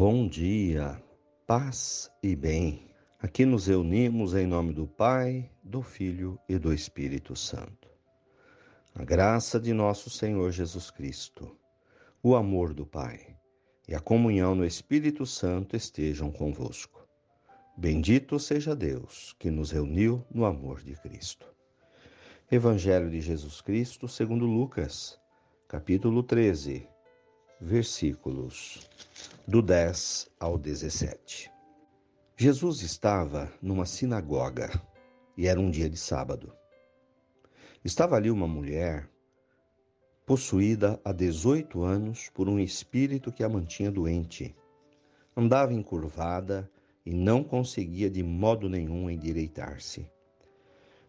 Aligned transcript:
Bom 0.00 0.26
dia, 0.26 0.98
paz 1.46 2.10
e 2.22 2.34
bem. 2.34 2.90
Aqui 3.18 3.44
nos 3.44 3.66
reunimos 3.66 4.34
em 4.34 4.46
nome 4.46 4.72
do 4.72 4.86
Pai, 4.86 5.50
do 5.62 5.82
Filho 5.82 6.40
e 6.48 6.56
do 6.56 6.72
Espírito 6.72 7.36
Santo. 7.36 7.86
A 8.94 9.04
graça 9.04 9.60
de 9.60 9.74
nosso 9.74 10.08
Senhor 10.08 10.52
Jesus 10.52 10.90
Cristo, 10.90 11.54
o 12.22 12.34
amor 12.34 12.72
do 12.72 12.86
Pai 12.86 13.36
e 13.86 13.94
a 13.94 14.00
comunhão 14.00 14.54
no 14.54 14.64
Espírito 14.64 15.26
Santo 15.26 15.76
estejam 15.76 16.32
convosco. 16.32 17.06
Bendito 17.76 18.38
seja 18.38 18.74
Deus 18.74 19.36
que 19.38 19.50
nos 19.50 19.70
reuniu 19.70 20.24
no 20.30 20.46
amor 20.46 20.82
de 20.82 20.94
Cristo. 20.94 21.46
Evangelho 22.50 23.10
de 23.10 23.20
Jesus 23.20 23.60
Cristo, 23.60 24.08
segundo 24.08 24.46
Lucas, 24.46 25.20
capítulo 25.68 26.22
13, 26.22 26.88
versículos 27.60 28.88
do 29.46 29.60
10 29.60 30.30
ao 30.40 30.56
17. 30.56 31.52
Jesus 32.34 32.80
estava 32.80 33.52
numa 33.60 33.84
sinagoga 33.84 34.70
e 35.36 35.46
era 35.46 35.60
um 35.60 35.70
dia 35.70 35.90
de 35.90 35.98
sábado. 35.98 36.50
Estava 37.84 38.16
ali 38.16 38.30
uma 38.30 38.48
mulher 38.48 39.10
possuída 40.24 40.98
há 41.04 41.12
18 41.12 41.82
anos 41.82 42.30
por 42.30 42.48
um 42.48 42.58
espírito 42.58 43.30
que 43.30 43.44
a 43.44 43.48
mantinha 43.48 43.90
doente. 43.90 44.56
Andava 45.36 45.74
encurvada 45.74 46.70
e 47.04 47.12
não 47.12 47.44
conseguia 47.44 48.08
de 48.08 48.22
modo 48.22 48.70
nenhum 48.70 49.10
endireitar-se. 49.10 50.10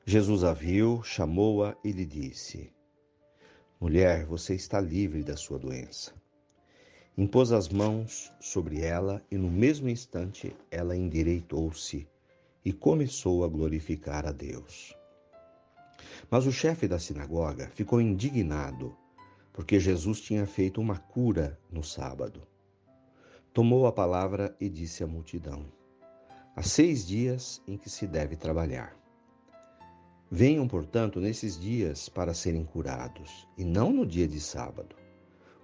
Jesus 0.05 0.43
a 0.43 0.51
viu, 0.51 1.01
chamou-a 1.01 1.77
e 1.81 1.91
lhe 1.93 2.05
disse: 2.05 2.73
Mulher, 3.79 4.25
você 4.25 4.53
está 4.53 4.81
livre 4.81 5.23
da 5.23 5.37
sua 5.37 5.57
doença. 5.57 6.20
Impôs 7.17 7.51
as 7.51 7.67
mãos 7.67 8.31
sobre 8.39 8.79
ela 8.79 9.21
e 9.29 9.37
no 9.37 9.51
mesmo 9.51 9.89
instante 9.89 10.55
ela 10.71 10.95
endireitou-se 10.95 12.07
e 12.63 12.71
começou 12.71 13.43
a 13.43 13.49
glorificar 13.49 14.25
a 14.25 14.31
Deus. 14.31 14.95
Mas 16.29 16.47
o 16.47 16.53
chefe 16.53 16.87
da 16.87 16.97
sinagoga 16.97 17.69
ficou 17.75 17.99
indignado 17.99 18.95
porque 19.51 19.77
Jesus 19.77 20.21
tinha 20.21 20.45
feito 20.45 20.79
uma 20.79 20.97
cura 20.97 21.59
no 21.69 21.83
sábado. 21.83 22.47
Tomou 23.53 23.87
a 23.87 23.91
palavra 23.91 24.55
e 24.57 24.69
disse 24.69 25.03
à 25.03 25.07
multidão: 25.07 25.65
Há 26.55 26.63
seis 26.63 27.05
dias 27.05 27.61
em 27.67 27.77
que 27.77 27.89
se 27.89 28.07
deve 28.07 28.37
trabalhar. 28.37 28.95
Venham, 30.31 30.65
portanto, 30.65 31.19
nesses 31.19 31.59
dias 31.59 32.07
para 32.07 32.33
serem 32.33 32.63
curados, 32.63 33.45
e 33.57 33.65
não 33.65 33.91
no 33.91 34.05
dia 34.05 34.29
de 34.29 34.39
sábado 34.39 35.00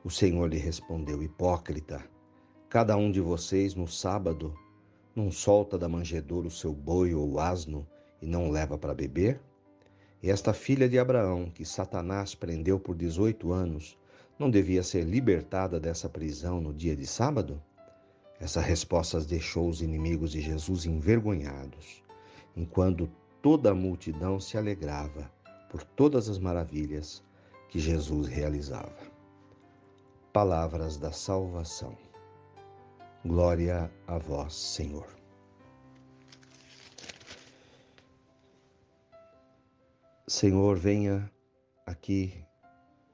o 0.07 0.09
Senhor 0.09 0.49
lhe 0.49 0.57
respondeu: 0.57 1.21
Hipócrita, 1.21 2.01
cada 2.69 2.95
um 2.95 3.11
de 3.11 3.19
vocês 3.19 3.75
no 3.75 3.85
sábado 3.85 4.57
não 5.13 5.29
solta 5.29 5.77
da 5.77 5.89
manjedoura 5.89 6.47
o 6.47 6.51
seu 6.51 6.71
boi 6.73 7.13
ou 7.13 7.41
asno 7.41 7.85
e 8.21 8.25
não 8.25 8.49
leva 8.49 8.77
para 8.77 8.93
beber? 8.93 9.37
E 10.23 10.31
esta 10.31 10.53
filha 10.53 10.87
de 10.87 10.97
Abraão, 10.97 11.51
que 11.53 11.65
Satanás 11.65 12.33
prendeu 12.33 12.79
por 12.79 12.95
18 12.95 13.51
anos, 13.51 13.97
não 14.39 14.49
devia 14.49 14.81
ser 14.81 15.03
libertada 15.03 15.77
dessa 15.77 16.07
prisão 16.07 16.61
no 16.61 16.73
dia 16.73 16.95
de 16.95 17.05
sábado? 17.05 17.61
Essa 18.39 18.61
resposta 18.61 19.19
deixou 19.19 19.67
os 19.67 19.81
inimigos 19.81 20.31
de 20.31 20.39
Jesus 20.39 20.85
envergonhados, 20.85 22.01
enquanto 22.55 23.09
toda 23.41 23.71
a 23.71 23.75
multidão 23.75 24.39
se 24.39 24.57
alegrava 24.57 25.29
por 25.69 25.83
todas 25.83 26.29
as 26.29 26.39
maravilhas 26.39 27.21
que 27.67 27.77
Jesus 27.77 28.29
realizava 28.29 29.16
palavras 30.37 30.97
da 30.97 31.11
salvação. 31.11 31.97
Glória 33.25 33.91
a 34.05 34.19
vós, 34.19 34.53
Senhor. 34.53 35.07
Senhor, 40.27 40.77
venha 40.77 41.27
aqui 41.87 42.45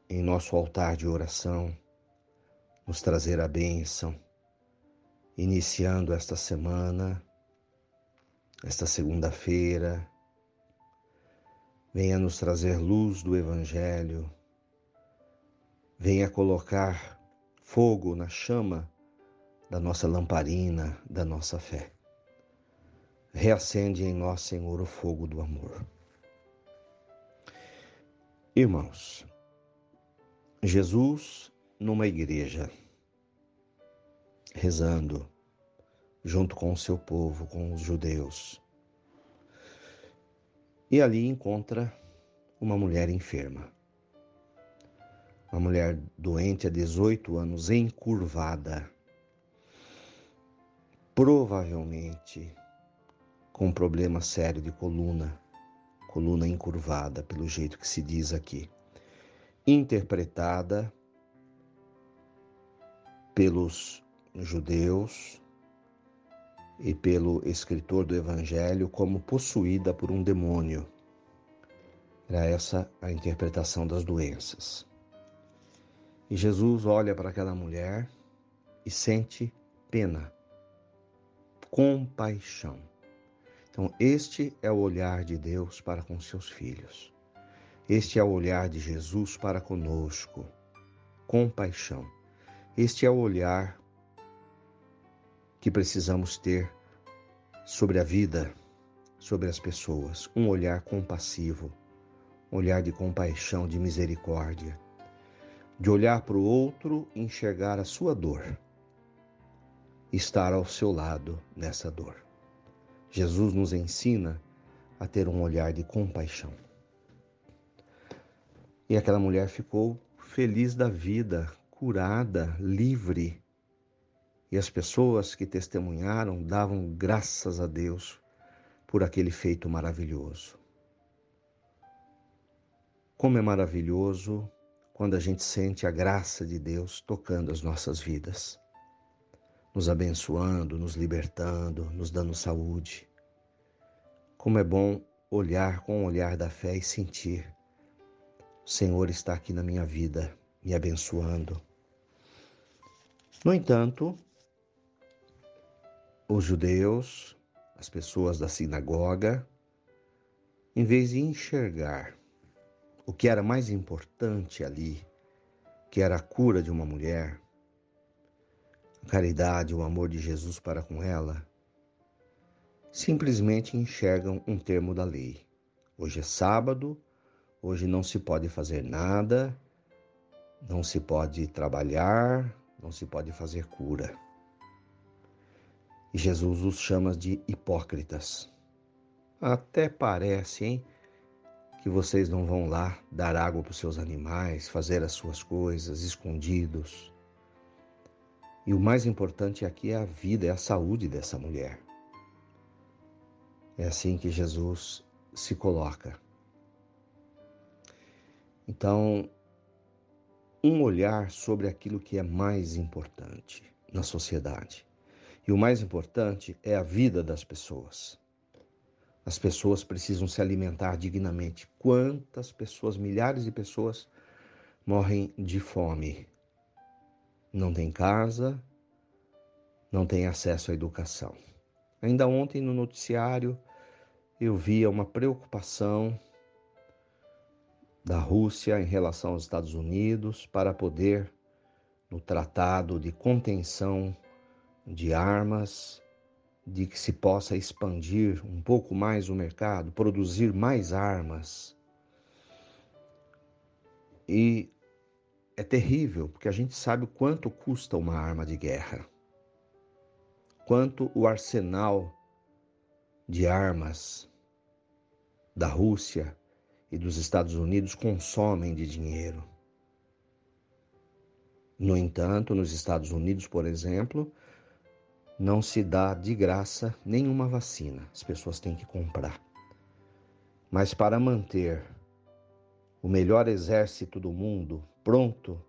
em 0.09 0.21
nosso 0.21 0.53
altar 0.57 0.97
de 0.97 1.07
oração 1.07 1.73
nos 2.85 3.01
trazer 3.01 3.39
a 3.39 3.47
bênção, 3.47 4.13
iniciando 5.37 6.13
esta 6.13 6.35
semana, 6.35 7.23
esta 8.65 8.85
segunda-feira. 8.85 10.05
Venha 11.93 12.19
nos 12.19 12.37
trazer 12.37 12.75
luz 12.75 13.23
do 13.23 13.37
Evangelho 13.37 14.29
venha 16.03 16.29
colocar 16.29 17.17
fogo 17.61 18.13
na 18.13 18.27
chama 18.27 18.91
da 19.69 19.79
nossa 19.79 20.05
lamparina, 20.05 21.01
da 21.09 21.23
nossa 21.23 21.57
fé. 21.57 21.93
Reacende 23.33 24.03
em 24.03 24.13
nós, 24.13 24.41
Senhor, 24.41 24.81
o 24.81 24.85
fogo 24.85 25.25
do 25.25 25.39
amor. 25.39 25.87
Irmãos, 28.53 29.25
Jesus 30.61 31.53
numa 31.79 32.05
igreja, 32.05 32.69
rezando 34.53 35.25
junto 36.21 36.53
com 36.53 36.73
o 36.73 36.77
seu 36.77 36.97
povo, 36.97 37.47
com 37.47 37.73
os 37.73 37.79
judeus. 37.79 38.61
E 40.91 41.01
ali 41.01 41.25
encontra 41.25 41.97
uma 42.59 42.77
mulher 42.77 43.07
enferma 43.07 43.71
uma 45.53 45.59
mulher 45.59 45.99
doente 46.17 46.65
há 46.65 46.69
18 46.69 47.37
anos, 47.37 47.69
encurvada, 47.69 48.89
provavelmente 51.13 52.51
com 53.51 53.67
um 53.67 53.71
problema 53.71 54.19
sério 54.19 54.59
de 54.63 54.71
coluna, 54.71 55.39
coluna 56.09 56.47
encurvada, 56.47 57.21
pelo 57.21 57.47
jeito 57.47 57.77
que 57.77 57.87
se 57.87 58.01
diz 58.01 58.33
aqui, 58.33 58.67
interpretada 59.67 60.91
pelos 63.35 64.03
judeus 64.33 65.39
e 66.79 66.95
pelo 66.95 67.47
escritor 67.47 68.05
do 68.05 68.15
Evangelho 68.15 68.89
como 68.89 69.19
possuída 69.19 69.93
por 69.93 70.09
um 70.09 70.23
demônio. 70.23 70.83
Era 72.27 72.43
essa 72.43 72.91
a 72.99 73.11
interpretação 73.11 73.85
das 73.85 74.03
doenças. 74.03 74.91
E 76.29 76.37
Jesus 76.37 76.85
olha 76.85 77.13
para 77.13 77.29
aquela 77.29 77.53
mulher 77.53 78.09
e 78.85 78.89
sente 78.89 79.53
pena, 79.91 80.33
compaixão. 81.69 82.79
Então, 83.69 83.93
este 83.99 84.55
é 84.61 84.71
o 84.71 84.77
olhar 84.77 85.23
de 85.23 85.37
Deus 85.37 85.81
para 85.81 86.01
com 86.01 86.19
seus 86.19 86.49
filhos. 86.49 87.13
Este 87.89 88.19
é 88.19 88.23
o 88.23 88.29
olhar 88.29 88.69
de 88.69 88.79
Jesus 88.79 89.35
para 89.35 89.59
conosco, 89.59 90.45
compaixão. 91.27 92.09
Este 92.77 93.05
é 93.05 93.09
o 93.09 93.17
olhar 93.17 93.77
que 95.59 95.69
precisamos 95.69 96.37
ter 96.37 96.71
sobre 97.65 97.99
a 97.99 98.03
vida, 98.03 98.53
sobre 99.19 99.49
as 99.49 99.59
pessoas, 99.59 100.29
um 100.35 100.47
olhar 100.47 100.81
compassivo, 100.81 101.71
um 102.51 102.57
olhar 102.57 102.81
de 102.81 102.91
compaixão, 102.91 103.67
de 103.67 103.79
misericórdia 103.79 104.79
de 105.79 105.89
olhar 105.89 106.21
para 106.21 106.37
o 106.37 106.43
outro 106.43 107.07
e 107.15 107.21
enxergar 107.21 107.79
a 107.79 107.83
sua 107.83 108.13
dor, 108.13 108.57
estar 110.11 110.53
ao 110.53 110.65
seu 110.65 110.91
lado 110.91 111.41
nessa 111.55 111.89
dor. 111.89 112.23
Jesus 113.09 113.53
nos 113.53 113.73
ensina 113.73 114.41
a 114.99 115.07
ter 115.07 115.27
um 115.27 115.41
olhar 115.41 115.73
de 115.73 115.83
compaixão. 115.83 116.53
E 118.89 118.95
aquela 118.95 119.19
mulher 119.19 119.47
ficou 119.47 119.99
feliz 120.17 120.75
da 120.75 120.87
vida, 120.89 121.51
curada, 121.69 122.55
livre. 122.59 123.41
E 124.51 124.57
as 124.57 124.69
pessoas 124.69 125.35
que 125.35 125.45
testemunharam 125.45 126.43
davam 126.43 126.93
graças 126.93 127.59
a 127.59 127.67
Deus 127.67 128.21
por 128.87 129.03
aquele 129.03 129.31
feito 129.31 129.67
maravilhoso. 129.67 130.57
Como 133.17 133.37
é 133.37 133.41
maravilhoso 133.41 134.49
quando 134.93 135.15
a 135.15 135.19
gente 135.19 135.43
sente 135.43 135.87
a 135.87 135.91
graça 135.91 136.45
de 136.45 136.59
Deus 136.59 137.01
tocando 137.01 137.51
as 137.51 137.63
nossas 137.63 137.99
vidas, 137.99 138.59
nos 139.73 139.89
abençoando, 139.89 140.77
nos 140.77 140.93
libertando, 140.93 141.85
nos 141.85 142.11
dando 142.11 142.35
saúde. 142.35 143.09
Como 144.37 144.59
é 144.59 144.63
bom 144.63 145.01
olhar 145.31 145.79
com 145.79 146.03
o 146.03 146.05
olhar 146.05 146.37
da 146.37 146.47
fé 146.47 146.77
e 146.77 146.81
sentir: 146.83 147.51
o 148.63 148.69
Senhor 148.69 149.09
está 149.09 149.33
aqui 149.33 149.51
na 149.51 149.63
minha 149.63 149.83
vida, 149.83 150.37
me 150.63 150.75
abençoando. 150.75 151.59
No 153.43 153.51
entanto, 153.51 154.15
os 156.29 156.43
judeus, 156.43 157.35
as 157.75 157.89
pessoas 157.89 158.37
da 158.37 158.47
sinagoga, 158.47 159.45
em 160.75 160.85
vez 160.85 161.09
de 161.09 161.19
enxergar 161.19 162.15
o 163.05 163.13
que 163.13 163.27
era 163.27 163.43
mais 163.43 163.69
importante 163.69 164.63
ali, 164.63 165.05
que 165.91 166.01
era 166.01 166.15
a 166.15 166.21
cura 166.21 166.63
de 166.63 166.71
uma 166.71 166.85
mulher, 166.85 167.39
a 169.05 169.09
caridade, 169.09 169.75
o 169.75 169.81
amor 169.81 170.07
de 170.09 170.17
Jesus 170.17 170.59
para 170.59 170.81
com 170.81 171.03
ela, 171.03 171.45
simplesmente 172.91 173.75
enxergam 173.75 174.43
um 174.47 174.57
termo 174.57 174.93
da 174.93 175.03
lei. 175.03 175.45
Hoje 175.97 176.19
é 176.19 176.23
sábado, 176.23 176.97
hoje 177.61 177.87
não 177.87 178.01
se 178.01 178.19
pode 178.19 178.47
fazer 178.47 178.83
nada, 178.83 179.57
não 180.69 180.83
se 180.83 180.99
pode 180.99 181.47
trabalhar, 181.47 182.55
não 182.81 182.91
se 182.91 183.05
pode 183.05 183.31
fazer 183.31 183.65
cura. 183.67 184.17
E 186.13 186.17
Jesus 186.17 186.61
os 186.61 186.79
chama 186.79 187.15
de 187.15 187.41
hipócritas. 187.47 188.51
Até 189.41 189.89
parece, 189.89 190.63
hein, 190.63 190.85
que 191.83 191.89
vocês 191.89 192.29
não 192.29 192.45
vão 192.45 192.69
lá 192.69 192.97
dar 193.11 193.35
água 193.35 193.61
para 193.61 193.71
os 193.71 193.77
seus 193.77 193.99
animais, 193.99 194.69
fazer 194.69 195.03
as 195.03 195.11
suas 195.11 195.43
coisas 195.43 196.01
escondidos. 196.01 197.13
E 198.65 198.73
o 198.73 198.79
mais 198.79 199.05
importante 199.05 199.65
aqui 199.65 199.91
é 199.91 199.97
a 199.97 200.05
vida, 200.05 200.45
é 200.45 200.49
a 200.49 200.55
saúde 200.55 201.09
dessa 201.09 201.37
mulher. 201.37 201.77
É 203.77 203.83
assim 203.83 204.17
que 204.17 204.29
Jesus 204.29 205.03
se 205.33 205.55
coloca. 205.55 206.17
Então, 208.65 209.29
um 210.63 210.83
olhar 210.83 211.31
sobre 211.31 211.67
aquilo 211.67 211.99
que 211.99 212.17
é 212.17 212.23
mais 212.23 212.77
importante 212.77 213.61
na 213.91 214.03
sociedade. 214.03 214.87
E 215.45 215.51
o 215.51 215.57
mais 215.57 215.81
importante 215.81 216.57
é 216.63 216.77
a 216.77 216.81
vida 216.81 217.21
das 217.21 217.43
pessoas. 217.43 218.22
As 219.25 219.39
pessoas 219.39 219.83
precisam 219.83 220.27
se 220.27 220.41
alimentar 220.41 220.97
dignamente. 220.97 221.67
Quantas 221.79 222.51
pessoas, 222.51 222.97
milhares 222.97 223.45
de 223.45 223.51
pessoas, 223.51 224.07
morrem 224.85 225.33
de 225.37 225.59
fome? 225.59 226.27
Não 227.53 227.73
tem 227.73 227.91
casa, 227.91 228.61
não 229.91 230.05
tem 230.05 230.27
acesso 230.27 230.71
à 230.71 230.73
educação. 230.73 231.35
Ainda 232.01 232.27
ontem 232.27 232.61
no 232.61 232.73
noticiário 232.73 233.57
eu 234.41 234.57
via 234.57 234.89
uma 234.89 235.05
preocupação 235.05 236.19
da 238.03 238.19
Rússia 238.19 238.81
em 238.81 238.85
relação 238.85 239.31
aos 239.31 239.43
Estados 239.43 239.73
Unidos 239.73 240.45
para 240.45 240.73
poder, 240.73 241.31
no 242.09 242.19
tratado 242.19 242.99
de 242.99 243.13
contenção 243.13 244.13
de 244.85 245.13
armas, 245.13 246.02
de 246.65 246.87
que 246.87 246.97
se 246.97 247.11
possa 247.11 247.57
expandir 247.57 248.45
um 248.45 248.61
pouco 248.61 248.95
mais 248.95 249.29
o 249.29 249.35
mercado, 249.35 249.91
produzir 249.91 250.53
mais 250.53 250.93
armas. 250.93 251.77
E 254.27 254.71
é 255.57 255.63
terrível, 255.63 256.29
porque 256.29 256.47
a 256.47 256.51
gente 256.51 256.73
sabe 256.73 257.05
quanto 257.05 257.49
custa 257.49 257.97
uma 257.97 258.15
arma 258.15 258.45
de 258.45 258.55
guerra, 258.55 259.05
quanto 260.65 261.11
o 261.13 261.27
arsenal 261.27 262.17
de 263.27 263.45
armas 263.45 264.31
da 265.55 265.67
Rússia 265.67 266.35
e 266.91 266.97
dos 266.97 267.17
Estados 267.17 267.55
Unidos 267.55 267.93
consomem 267.93 268.73
de 268.73 268.87
dinheiro. 268.87 269.43
No 271.77 271.97
entanto, 271.97 272.55
nos 272.55 272.71
Estados 272.71 273.11
Unidos, 273.11 273.47
por 273.47 273.65
exemplo, 273.65 274.31
não 275.43 275.61
se 275.61 275.83
dá 275.83 276.13
de 276.13 276.33
graça 276.33 276.95
nenhuma 277.05 277.49
vacina, 277.49 278.07
as 278.13 278.23
pessoas 278.23 278.61
têm 278.61 278.77
que 278.77 278.85
comprar. 278.85 279.41
Mas 280.71 280.93
para 280.93 281.19
manter 281.19 281.83
o 283.01 283.09
melhor 283.09 283.49
exército 283.49 284.21
do 284.21 284.31
mundo 284.31 284.81
pronto 285.03 285.59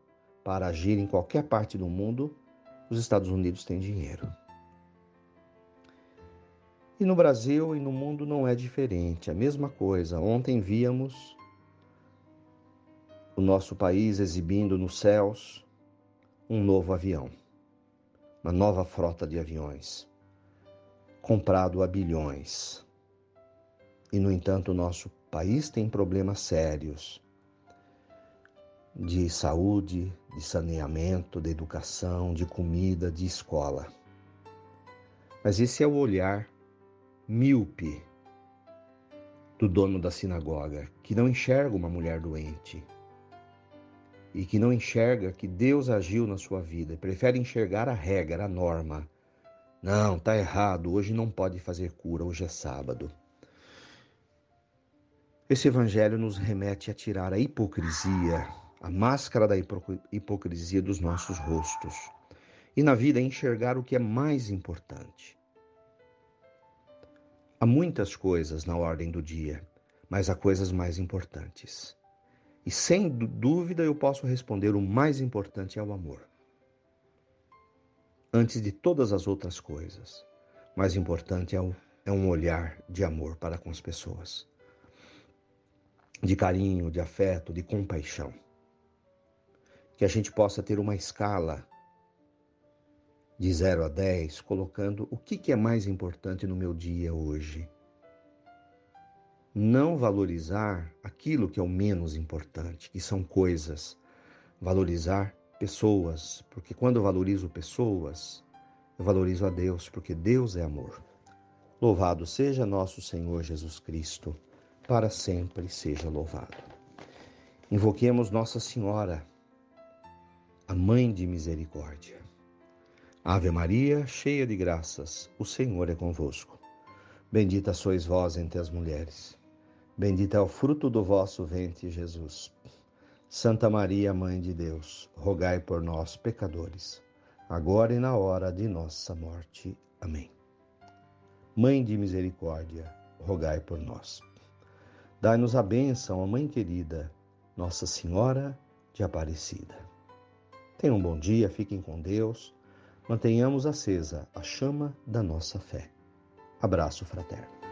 para 0.44 0.68
agir 0.68 0.96
em 0.96 1.08
qualquer 1.08 1.42
parte 1.42 1.76
do 1.76 1.88
mundo, 1.88 2.36
os 2.88 3.00
Estados 3.00 3.28
Unidos 3.28 3.64
têm 3.64 3.80
dinheiro. 3.80 4.32
E 7.00 7.04
no 7.04 7.16
Brasil 7.16 7.74
e 7.74 7.80
no 7.80 7.90
mundo 7.90 8.24
não 8.24 8.46
é 8.46 8.54
diferente, 8.54 9.28
a 9.28 9.34
mesma 9.34 9.68
coisa. 9.68 10.20
Ontem 10.20 10.60
víamos 10.60 11.36
o 13.34 13.40
nosso 13.40 13.74
país 13.74 14.20
exibindo 14.20 14.78
nos 14.78 15.00
céus 15.00 15.66
um 16.48 16.62
novo 16.62 16.92
avião, 16.92 17.28
uma 18.44 18.52
nova 18.52 18.84
frota 18.84 19.26
de 19.26 19.38
aviões, 19.38 20.06
comprado 21.22 21.82
a 21.82 21.86
bilhões. 21.86 22.84
E, 24.12 24.18
no 24.18 24.30
entanto, 24.30 24.72
o 24.72 24.74
nosso 24.74 25.08
país 25.30 25.70
tem 25.70 25.88
problemas 25.88 26.40
sérios 26.40 27.24
de 28.94 29.30
saúde, 29.30 30.12
de 30.34 30.42
saneamento, 30.42 31.40
de 31.40 31.50
educação, 31.50 32.34
de 32.34 32.44
comida, 32.44 33.10
de 33.10 33.24
escola. 33.24 33.86
Mas 35.42 35.58
esse 35.58 35.82
é 35.82 35.86
o 35.86 35.94
olhar 35.94 36.46
míope 37.26 38.04
do 39.58 39.66
dono 39.66 39.98
da 39.98 40.10
sinagoga, 40.10 40.86
que 41.02 41.14
não 41.14 41.26
enxerga 41.26 41.74
uma 41.74 41.88
mulher 41.88 42.20
doente 42.20 42.84
e 44.34 44.44
que 44.44 44.58
não 44.58 44.72
enxerga 44.72 45.32
que 45.32 45.46
Deus 45.46 45.88
agiu 45.88 46.26
na 46.26 46.36
sua 46.36 46.60
vida, 46.60 46.96
prefere 46.96 47.38
enxergar 47.38 47.88
a 47.88 47.94
regra, 47.94 48.46
a 48.46 48.48
norma. 48.48 49.08
Não, 49.80 50.18
tá 50.18 50.36
errado, 50.36 50.92
hoje 50.92 51.14
não 51.14 51.30
pode 51.30 51.60
fazer 51.60 51.92
cura, 51.92 52.24
hoje 52.24 52.44
é 52.44 52.48
sábado. 52.48 53.12
Esse 55.48 55.68
evangelho 55.68 56.18
nos 56.18 56.36
remete 56.36 56.90
a 56.90 56.94
tirar 56.94 57.32
a 57.32 57.38
hipocrisia, 57.38 58.48
a 58.80 58.90
máscara 58.90 59.46
da 59.46 59.54
hipocrisia 60.10 60.82
dos 60.82 60.98
nossos 60.98 61.38
rostos. 61.38 61.94
E 62.76 62.82
na 62.82 62.94
vida 62.94 63.20
enxergar 63.20 63.78
o 63.78 63.84
que 63.84 63.94
é 63.94 63.98
mais 64.00 64.50
importante. 64.50 65.38
Há 67.60 67.66
muitas 67.66 68.16
coisas 68.16 68.64
na 68.64 68.76
ordem 68.76 69.10
do 69.10 69.22
dia, 69.22 69.64
mas 70.08 70.28
há 70.28 70.34
coisas 70.34 70.72
mais 70.72 70.98
importantes. 70.98 71.96
E 72.64 72.70
sem 72.70 73.08
dúvida 73.08 73.82
eu 73.82 73.94
posso 73.94 74.26
responder: 74.26 74.74
o 74.74 74.80
mais 74.80 75.20
importante 75.20 75.78
é 75.78 75.82
o 75.82 75.92
amor. 75.92 76.26
Antes 78.32 78.60
de 78.60 78.72
todas 78.72 79.12
as 79.12 79.26
outras 79.26 79.60
coisas, 79.60 80.24
mais 80.74 80.96
importante 80.96 81.54
é, 81.54 81.60
o, 81.60 81.74
é 82.04 82.10
um 82.10 82.28
olhar 82.28 82.82
de 82.88 83.04
amor 83.04 83.36
para 83.36 83.58
com 83.58 83.70
as 83.70 83.80
pessoas, 83.80 84.48
de 86.22 86.34
carinho, 86.34 86.90
de 86.90 87.00
afeto, 87.00 87.52
de 87.52 87.62
compaixão. 87.62 88.32
Que 89.96 90.04
a 90.04 90.08
gente 90.08 90.32
possa 90.32 90.62
ter 90.62 90.80
uma 90.80 90.96
escala 90.96 91.64
de 93.38 93.52
0 93.52 93.84
a 93.84 93.88
10, 93.88 94.40
colocando 94.40 95.06
o 95.10 95.16
que, 95.16 95.36
que 95.36 95.52
é 95.52 95.56
mais 95.56 95.86
importante 95.86 96.46
no 96.46 96.56
meu 96.56 96.72
dia 96.72 97.12
hoje. 97.12 97.68
Não 99.54 99.96
valorizar 99.96 100.92
aquilo 101.02 101.48
que 101.48 101.60
é 101.60 101.62
o 101.62 101.68
menos 101.68 102.16
importante, 102.16 102.90
que 102.90 103.00
são 103.00 103.22
coisas. 103.22 103.96
Valorizar 104.60 105.34
pessoas, 105.58 106.42
porque 106.50 106.74
quando 106.74 106.96
eu 106.96 107.02
valorizo 107.02 107.48
pessoas, 107.48 108.42
eu 108.98 109.04
valorizo 109.04 109.46
a 109.46 109.50
Deus, 109.50 109.88
porque 109.88 110.14
Deus 110.14 110.56
é 110.56 110.62
amor. 110.62 111.02
Louvado 111.80 112.26
seja 112.26 112.66
nosso 112.66 113.00
Senhor 113.00 113.42
Jesus 113.42 113.78
Cristo, 113.78 114.36
para 114.88 115.08
sempre 115.08 115.68
seja 115.68 116.08
louvado. 116.08 116.56
Invoquemos 117.70 118.30
Nossa 118.30 118.58
Senhora, 118.58 119.24
a 120.66 120.74
Mãe 120.74 121.12
de 121.12 121.26
Misericórdia 121.26 122.24
Ave 123.26 123.50
Maria, 123.50 124.06
cheia 124.06 124.46
de 124.46 124.54
graças, 124.54 125.30
o 125.38 125.46
Senhor 125.46 125.88
é 125.88 125.94
convosco. 125.94 126.60
Bendita 127.32 127.72
sois 127.72 128.04
vós 128.04 128.36
entre 128.36 128.58
as 128.58 128.68
mulheres. 128.68 129.34
Bendito 129.96 130.36
é 130.36 130.40
o 130.40 130.48
fruto 130.48 130.90
do 130.90 131.04
vosso 131.04 131.44
ventre, 131.44 131.90
Jesus. 131.90 132.52
Santa 133.28 133.70
Maria, 133.70 134.12
Mãe 134.12 134.40
de 134.40 134.52
Deus, 134.52 135.10
rogai 135.16 135.60
por 135.60 135.82
nós, 135.82 136.16
pecadores, 136.16 137.02
agora 137.48 137.94
e 137.94 137.98
na 137.98 138.16
hora 138.16 138.52
de 138.52 138.68
nossa 138.68 139.14
morte. 139.14 139.76
Amém. 140.00 140.30
Mãe 141.56 141.84
de 141.84 141.96
misericórdia, 141.96 142.92
rogai 143.20 143.60
por 143.60 143.78
nós. 143.78 144.20
Dai-nos 145.20 145.54
a 145.56 145.62
bênção, 145.62 146.22
a 146.22 146.26
Mãe 146.26 146.48
querida, 146.48 147.10
Nossa 147.56 147.86
Senhora 147.86 148.58
de 148.92 149.02
Aparecida. 149.02 149.76
Tenham 150.78 150.96
um 150.96 151.02
bom 151.02 151.18
dia, 151.18 151.48
fiquem 151.48 151.80
com 151.80 152.00
Deus 152.00 152.54
mantenhamos 153.08 153.66
acesa 153.66 154.26
a 154.34 154.42
chama 154.42 154.96
da 155.06 155.22
nossa 155.22 155.58
fé. 155.58 155.90
Abraço 156.60 157.04
fraterno. 157.04 157.63